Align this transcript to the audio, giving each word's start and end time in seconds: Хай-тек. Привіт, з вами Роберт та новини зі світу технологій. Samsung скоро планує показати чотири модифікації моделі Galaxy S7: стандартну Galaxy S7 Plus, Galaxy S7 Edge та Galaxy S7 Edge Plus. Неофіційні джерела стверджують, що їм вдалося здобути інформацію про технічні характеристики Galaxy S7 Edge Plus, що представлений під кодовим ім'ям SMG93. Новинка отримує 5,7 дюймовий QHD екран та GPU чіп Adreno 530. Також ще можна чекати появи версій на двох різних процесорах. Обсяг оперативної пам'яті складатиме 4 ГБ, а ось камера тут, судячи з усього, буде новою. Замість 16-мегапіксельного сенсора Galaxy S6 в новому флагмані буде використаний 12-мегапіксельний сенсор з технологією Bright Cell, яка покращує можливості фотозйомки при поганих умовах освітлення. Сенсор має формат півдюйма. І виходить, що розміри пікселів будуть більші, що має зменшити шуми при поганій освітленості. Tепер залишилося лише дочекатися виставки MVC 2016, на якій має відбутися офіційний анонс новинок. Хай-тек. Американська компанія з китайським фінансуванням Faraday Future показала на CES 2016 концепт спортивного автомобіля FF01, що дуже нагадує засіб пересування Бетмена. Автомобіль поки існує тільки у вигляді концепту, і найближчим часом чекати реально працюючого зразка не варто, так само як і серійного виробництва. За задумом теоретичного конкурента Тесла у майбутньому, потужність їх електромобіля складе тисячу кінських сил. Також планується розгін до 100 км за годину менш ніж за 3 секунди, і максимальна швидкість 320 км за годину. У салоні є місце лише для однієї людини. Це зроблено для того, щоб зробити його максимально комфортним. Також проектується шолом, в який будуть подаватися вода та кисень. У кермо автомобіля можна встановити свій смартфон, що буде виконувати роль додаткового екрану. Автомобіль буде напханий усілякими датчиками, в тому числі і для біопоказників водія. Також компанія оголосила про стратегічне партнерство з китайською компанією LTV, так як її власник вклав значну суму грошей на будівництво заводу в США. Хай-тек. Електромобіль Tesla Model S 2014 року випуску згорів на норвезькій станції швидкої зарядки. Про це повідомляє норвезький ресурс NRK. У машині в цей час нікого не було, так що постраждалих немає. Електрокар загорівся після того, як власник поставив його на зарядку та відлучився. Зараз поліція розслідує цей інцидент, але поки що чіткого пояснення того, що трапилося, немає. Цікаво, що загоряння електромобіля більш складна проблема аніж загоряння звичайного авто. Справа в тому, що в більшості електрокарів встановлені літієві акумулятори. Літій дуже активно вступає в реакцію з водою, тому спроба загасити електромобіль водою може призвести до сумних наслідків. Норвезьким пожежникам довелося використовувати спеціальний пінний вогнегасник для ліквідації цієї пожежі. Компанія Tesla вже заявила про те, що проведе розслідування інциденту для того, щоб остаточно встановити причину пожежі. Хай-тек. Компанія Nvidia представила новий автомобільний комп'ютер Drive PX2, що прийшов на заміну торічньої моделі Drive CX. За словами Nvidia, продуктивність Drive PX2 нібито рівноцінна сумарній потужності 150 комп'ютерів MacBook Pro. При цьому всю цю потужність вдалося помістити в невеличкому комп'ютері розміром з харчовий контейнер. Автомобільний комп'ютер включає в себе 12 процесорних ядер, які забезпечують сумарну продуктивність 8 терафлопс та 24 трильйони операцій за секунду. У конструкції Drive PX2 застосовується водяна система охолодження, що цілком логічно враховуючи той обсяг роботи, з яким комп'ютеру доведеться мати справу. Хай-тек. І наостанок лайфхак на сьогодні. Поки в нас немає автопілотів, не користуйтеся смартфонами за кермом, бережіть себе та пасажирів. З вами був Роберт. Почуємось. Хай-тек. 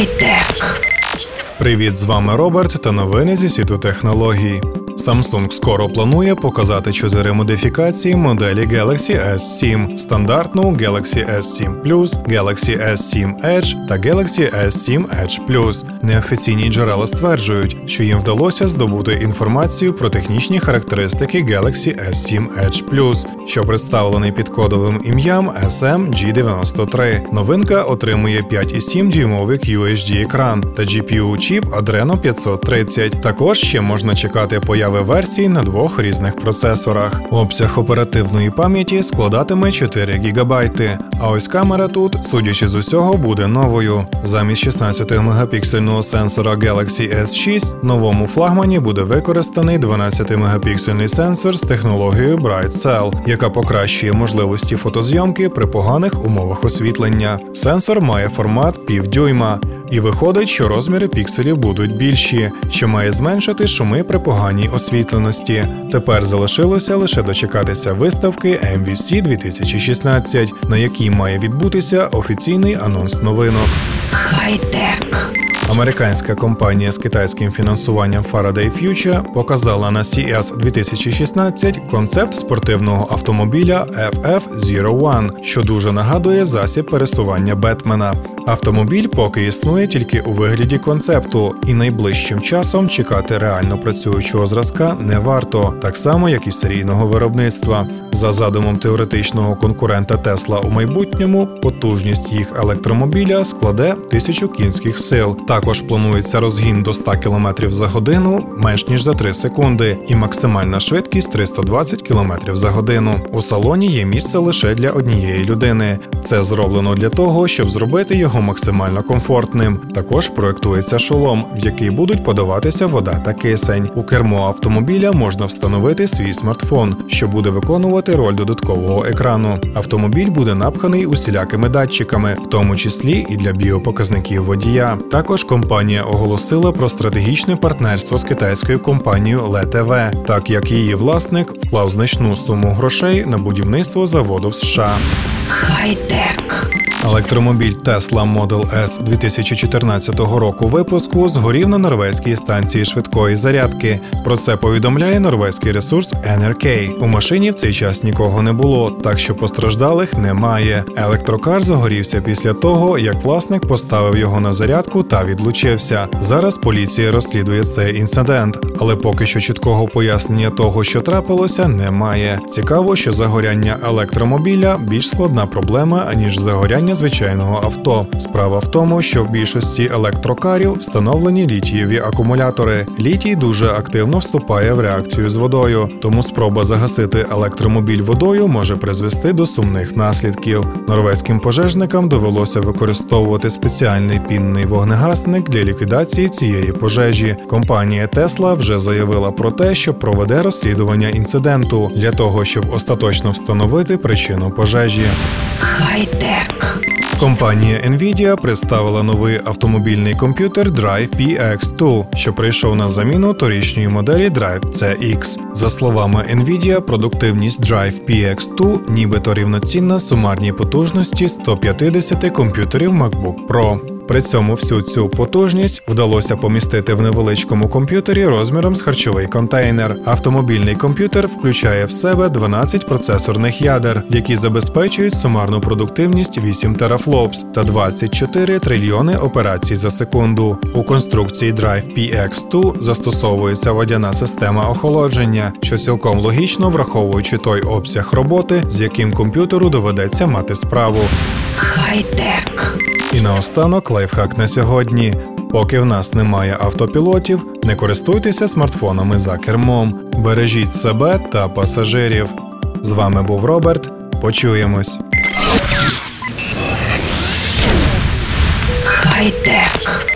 Хай-тек. 0.00 0.80
Привіт, 1.58 1.96
з 1.96 2.04
вами 2.04 2.36
Роберт 2.36 2.82
та 2.82 2.92
новини 2.92 3.36
зі 3.36 3.48
світу 3.48 3.78
технологій. 3.78 4.62
Samsung 4.96 5.50
скоро 5.50 5.88
планує 5.88 6.34
показати 6.34 6.92
чотири 6.92 7.32
модифікації 7.32 8.16
моделі 8.16 8.60
Galaxy 8.60 9.34
S7: 9.34 9.98
стандартну 9.98 10.62
Galaxy 10.62 11.38
S7 11.38 11.82
Plus, 11.82 12.26
Galaxy 12.28 12.92
S7 12.92 13.44
Edge 13.44 13.86
та 13.88 13.94
Galaxy 13.94 14.66
S7 14.66 15.04
Edge 15.22 15.40
Plus. 15.48 15.84
Неофіційні 16.02 16.70
джерела 16.70 17.06
стверджують, 17.06 17.76
що 17.86 18.02
їм 18.02 18.18
вдалося 18.18 18.68
здобути 18.68 19.12
інформацію 19.12 19.92
про 19.92 20.08
технічні 20.08 20.60
характеристики 20.60 21.38
Galaxy 21.38 22.10
S7 22.10 22.46
Edge 22.64 22.84
Plus, 22.88 23.26
що 23.46 23.64
представлений 23.64 24.32
під 24.32 24.48
кодовим 24.48 25.00
ім'ям 25.04 25.50
SMG93. 25.50 27.32
Новинка 27.32 27.82
отримує 27.82 28.40
5,7 28.40 29.12
дюймовий 29.12 29.58
QHD 29.58 30.22
екран 30.22 30.64
та 30.76 30.82
GPU 30.82 31.38
чіп 31.38 31.64
Adreno 31.64 32.18
530. 32.18 33.22
Також 33.22 33.58
ще 33.58 33.80
можна 33.80 34.14
чекати 34.14 34.60
появи 34.60 34.89
версій 34.98 35.48
на 35.48 35.62
двох 35.62 36.00
різних 36.00 36.36
процесорах. 36.36 37.20
Обсяг 37.30 37.78
оперативної 37.78 38.50
пам'яті 38.50 39.02
складатиме 39.02 39.72
4 39.72 40.12
ГБ, 40.12 40.70
а 41.20 41.30
ось 41.30 41.48
камера 41.48 41.88
тут, 41.88 42.24
судячи 42.24 42.68
з 42.68 42.74
усього, 42.74 43.16
буде 43.16 43.46
новою. 43.46 44.04
Замість 44.24 44.66
16-мегапіксельного 44.66 46.02
сенсора 46.02 46.54
Galaxy 46.54 47.22
S6 47.22 47.80
в 47.82 47.84
новому 47.84 48.26
флагмані 48.26 48.78
буде 48.78 49.02
використаний 49.02 49.78
12-мегапіксельний 49.78 51.08
сенсор 51.08 51.56
з 51.56 51.60
технологією 51.60 52.36
Bright 52.38 52.70
Cell, 52.70 53.12
яка 53.26 53.50
покращує 53.50 54.12
можливості 54.12 54.76
фотозйомки 54.76 55.48
при 55.48 55.66
поганих 55.66 56.24
умовах 56.24 56.64
освітлення. 56.64 57.38
Сенсор 57.54 58.00
має 58.00 58.28
формат 58.28 58.86
півдюйма. 58.86 59.60
І 59.90 60.00
виходить, 60.00 60.48
що 60.48 60.68
розміри 60.68 61.08
пікселів 61.08 61.56
будуть 61.56 61.96
більші, 61.96 62.50
що 62.70 62.88
має 62.88 63.12
зменшити 63.12 63.68
шуми 63.68 64.02
при 64.02 64.18
поганій 64.18 64.68
освітленості. 64.68 65.66
Tепер 65.92 66.24
залишилося 66.24 66.96
лише 66.96 67.22
дочекатися 67.22 67.92
виставки 67.92 68.48
MVC 68.48 69.22
2016, 69.22 70.52
на 70.68 70.76
якій 70.76 71.10
має 71.10 71.38
відбутися 71.38 72.06
офіційний 72.06 72.74
анонс 72.74 73.22
новинок. 73.22 73.68
Хай-тек. 74.10 75.32
Американська 75.70 76.34
компанія 76.34 76.92
з 76.92 76.98
китайським 76.98 77.52
фінансуванням 77.52 78.24
Faraday 78.32 78.70
Future 78.82 79.32
показала 79.32 79.90
на 79.90 80.02
CES 80.02 80.56
2016 80.56 81.78
концепт 81.90 82.34
спортивного 82.34 83.08
автомобіля 83.10 83.86
FF01, 84.24 85.42
що 85.42 85.62
дуже 85.62 85.92
нагадує 85.92 86.44
засіб 86.44 86.90
пересування 86.90 87.54
Бетмена. 87.54 88.14
Автомобіль 88.46 89.06
поки 89.06 89.46
існує 89.46 89.86
тільки 89.86 90.20
у 90.20 90.32
вигляді 90.32 90.78
концепту, 90.78 91.54
і 91.66 91.74
найближчим 91.74 92.40
часом 92.40 92.88
чекати 92.88 93.38
реально 93.38 93.78
працюючого 93.78 94.46
зразка 94.46 94.96
не 95.00 95.18
варто, 95.18 95.74
так 95.82 95.96
само 95.96 96.28
як 96.28 96.46
і 96.46 96.52
серійного 96.52 97.06
виробництва. 97.06 97.86
За 98.12 98.32
задумом 98.32 98.76
теоретичного 98.76 99.56
конкурента 99.56 100.16
Тесла 100.16 100.58
у 100.58 100.70
майбутньому, 100.70 101.48
потужність 101.62 102.32
їх 102.32 102.52
електромобіля 102.60 103.44
складе 103.44 103.94
тисячу 104.10 104.48
кінських 104.48 104.98
сил. 104.98 105.36
Також 105.48 105.82
планується 105.82 106.40
розгін 106.40 106.82
до 106.82 106.94
100 106.94 107.10
км 107.10 107.46
за 107.68 107.86
годину 107.86 108.44
менш 108.58 108.88
ніж 108.88 109.02
за 109.02 109.14
3 109.14 109.34
секунди, 109.34 109.96
і 110.08 110.14
максимальна 110.14 110.80
швидкість 110.80 111.32
320 111.32 112.02
км 112.02 112.32
за 112.52 112.68
годину. 112.68 113.20
У 113.32 113.42
салоні 113.42 113.86
є 113.86 114.04
місце 114.04 114.38
лише 114.38 114.74
для 114.74 114.90
однієї 114.90 115.44
людини. 115.44 115.98
Це 116.24 116.44
зроблено 116.44 116.94
для 116.94 117.08
того, 117.08 117.48
щоб 117.48 117.70
зробити 117.70 118.16
його 118.16 118.29
максимально 118.38 119.02
комфортним. 119.02 119.80
Також 119.94 120.28
проектується 120.28 120.98
шолом, 120.98 121.44
в 121.54 121.58
який 121.58 121.90
будуть 121.90 122.24
подаватися 122.24 122.86
вода 122.86 123.18
та 123.24 123.32
кисень. 123.32 123.88
У 123.94 124.02
кермо 124.02 124.46
автомобіля 124.46 125.12
можна 125.12 125.46
встановити 125.46 126.08
свій 126.08 126.34
смартфон, 126.34 126.96
що 127.08 127.28
буде 127.28 127.50
виконувати 127.50 128.16
роль 128.16 128.34
додаткового 128.34 129.04
екрану. 129.04 129.58
Автомобіль 129.74 130.30
буде 130.30 130.54
напханий 130.54 131.06
усілякими 131.06 131.68
датчиками, 131.68 132.36
в 132.44 132.46
тому 132.46 132.76
числі 132.76 133.26
і 133.28 133.36
для 133.36 133.52
біопоказників 133.52 134.44
водія. 134.44 134.98
Також 135.10 135.44
компанія 135.44 136.02
оголосила 136.02 136.72
про 136.72 136.88
стратегічне 136.88 137.56
партнерство 137.56 138.18
з 138.18 138.24
китайською 138.24 138.78
компанією 138.78 139.40
LTV, 139.40 140.24
так 140.24 140.50
як 140.50 140.70
її 140.70 140.94
власник 140.94 141.52
вклав 141.64 141.90
значну 141.90 142.36
суму 142.36 142.72
грошей 142.72 143.26
на 143.26 143.38
будівництво 143.38 144.06
заводу 144.06 144.48
в 144.48 144.54
США. 144.54 144.96
Хай-тек. 145.48 146.39
Електромобіль 147.04 147.74
Tesla 147.84 148.36
Model 148.38 148.84
S 148.84 149.02
2014 149.02 150.20
року 150.20 150.68
випуску 150.68 151.28
згорів 151.28 151.68
на 151.68 151.78
норвезькій 151.78 152.36
станції 152.36 152.84
швидкої 152.84 153.36
зарядки. 153.36 154.00
Про 154.24 154.36
це 154.36 154.56
повідомляє 154.56 155.20
норвезький 155.20 155.72
ресурс 155.72 156.12
NRK. 156.12 156.90
У 157.00 157.06
машині 157.06 157.50
в 157.50 157.54
цей 157.54 157.72
час 157.74 158.04
нікого 158.04 158.42
не 158.42 158.52
було, 158.52 158.90
так 158.90 159.18
що 159.18 159.34
постраждалих 159.34 160.14
немає. 160.14 160.84
Електрокар 160.96 161.62
загорівся 161.62 162.20
після 162.20 162.52
того, 162.52 162.98
як 162.98 163.24
власник 163.24 163.66
поставив 163.66 164.16
його 164.16 164.40
на 164.40 164.52
зарядку 164.52 165.02
та 165.02 165.24
відлучився. 165.24 166.06
Зараз 166.20 166.56
поліція 166.56 167.12
розслідує 167.12 167.64
цей 167.64 167.96
інцидент, 167.96 168.58
але 168.80 168.96
поки 168.96 169.26
що 169.26 169.40
чіткого 169.40 169.86
пояснення 169.86 170.50
того, 170.50 170.84
що 170.84 171.00
трапилося, 171.00 171.68
немає. 171.68 172.40
Цікаво, 172.50 172.96
що 172.96 173.12
загоряння 173.12 173.76
електромобіля 173.86 174.78
більш 174.88 175.08
складна 175.08 175.46
проблема 175.46 176.06
аніж 176.10 176.38
загоряння 176.38 176.89
звичайного 176.94 177.60
авто. 177.64 178.06
Справа 178.18 178.58
в 178.58 178.70
тому, 178.70 179.02
що 179.02 179.24
в 179.24 179.30
більшості 179.30 179.90
електрокарів 179.94 180.72
встановлені 180.72 181.46
літієві 181.46 181.98
акумулятори. 181.98 182.86
Літій 183.00 183.36
дуже 183.36 183.66
активно 183.66 184.18
вступає 184.18 184.72
в 184.72 184.80
реакцію 184.80 185.30
з 185.30 185.36
водою, 185.36 185.88
тому 186.02 186.22
спроба 186.22 186.64
загасити 186.64 187.26
електромобіль 187.32 188.02
водою 188.02 188.48
може 188.48 188.76
призвести 188.76 189.32
до 189.32 189.46
сумних 189.46 189.96
наслідків. 189.96 190.66
Норвезьким 190.88 191.40
пожежникам 191.40 192.08
довелося 192.08 192.60
використовувати 192.60 193.50
спеціальний 193.50 194.20
пінний 194.28 194.64
вогнегасник 194.64 195.48
для 195.48 195.64
ліквідації 195.64 196.28
цієї 196.28 196.72
пожежі. 196.72 197.36
Компанія 197.48 198.06
Tesla 198.06 198.56
вже 198.56 198.78
заявила 198.78 199.30
про 199.30 199.50
те, 199.50 199.74
що 199.74 199.94
проведе 199.94 200.42
розслідування 200.42 201.08
інциденту 201.08 201.92
для 201.96 202.12
того, 202.12 202.44
щоб 202.44 202.70
остаточно 202.74 203.30
встановити 203.30 203.96
причину 203.96 204.50
пожежі. 204.50 205.02
Хай-тек. 205.58 206.79
Компанія 207.20 207.78
Nvidia 207.78 208.40
представила 208.40 209.02
новий 209.02 209.40
автомобільний 209.44 210.14
комп'ютер 210.14 210.70
Drive 210.70 211.08
PX2, 211.16 212.16
що 212.16 212.32
прийшов 212.32 212.76
на 212.76 212.88
заміну 212.88 213.34
торічньої 213.34 213.88
моделі 213.88 214.28
Drive 214.28 214.60
CX. 214.60 215.38
За 215.54 215.70
словами 215.70 216.24
Nvidia, 216.34 216.80
продуктивність 216.80 217.60
Drive 217.60 217.94
PX2 218.08 218.90
нібито 218.90 219.34
рівноцінна 219.34 220.00
сумарній 220.00 220.52
потужності 220.52 221.28
150 221.28 222.30
комп'ютерів 222.30 222.90
MacBook 222.90 223.46
Pro. 223.48 223.99
При 224.10 224.22
цьому 224.22 224.54
всю 224.54 224.82
цю 224.82 225.08
потужність 225.08 225.82
вдалося 225.88 226.36
помістити 226.36 226.94
в 226.94 227.00
невеличкому 227.00 227.68
комп'ютері 227.68 228.26
розміром 228.26 228.76
з 228.76 228.82
харчовий 228.82 229.26
контейнер. 229.26 229.96
Автомобільний 230.04 230.74
комп'ютер 230.74 231.26
включає 231.26 231.84
в 231.84 231.90
себе 231.90 232.28
12 232.28 232.86
процесорних 232.86 233.62
ядер, 233.62 234.02
які 234.08 234.36
забезпечують 234.36 235.14
сумарну 235.14 235.60
продуктивність 235.60 236.38
8 236.38 236.74
терафлопс 236.74 237.44
та 237.54 237.64
24 237.64 238.58
трильйони 238.58 239.16
операцій 239.16 239.76
за 239.76 239.90
секунду. 239.90 240.58
У 240.74 240.82
конструкції 240.82 241.52
Drive 241.52 241.82
PX2 241.98 242.82
застосовується 242.82 243.72
водяна 243.72 244.12
система 244.12 244.64
охолодження, 244.64 245.52
що 245.62 245.78
цілком 245.78 246.18
логічно 246.18 246.70
враховуючи 246.70 247.38
той 247.38 247.60
обсяг 247.60 248.08
роботи, 248.12 248.62
з 248.68 248.80
яким 248.80 249.12
комп'ютеру 249.12 249.70
доведеться 249.70 250.26
мати 250.26 250.56
справу. 250.56 251.00
Хай-тек. 251.56 252.79
І 253.12 253.20
наостанок 253.20 253.90
лайфхак 253.90 254.38
на 254.38 254.48
сьогодні. 254.48 255.14
Поки 255.52 255.80
в 255.80 255.84
нас 255.84 256.14
немає 256.14 256.56
автопілотів, 256.60 257.40
не 257.62 257.76
користуйтеся 257.76 258.48
смартфонами 258.48 259.18
за 259.18 259.38
кермом, 259.38 260.00
бережіть 260.18 260.74
себе 260.74 261.20
та 261.32 261.48
пасажирів. 261.48 262.28
З 262.80 262.92
вами 262.92 263.22
був 263.22 263.44
Роберт. 263.44 263.92
Почуємось. 264.20 264.98
Хай-тек. 268.84 270.06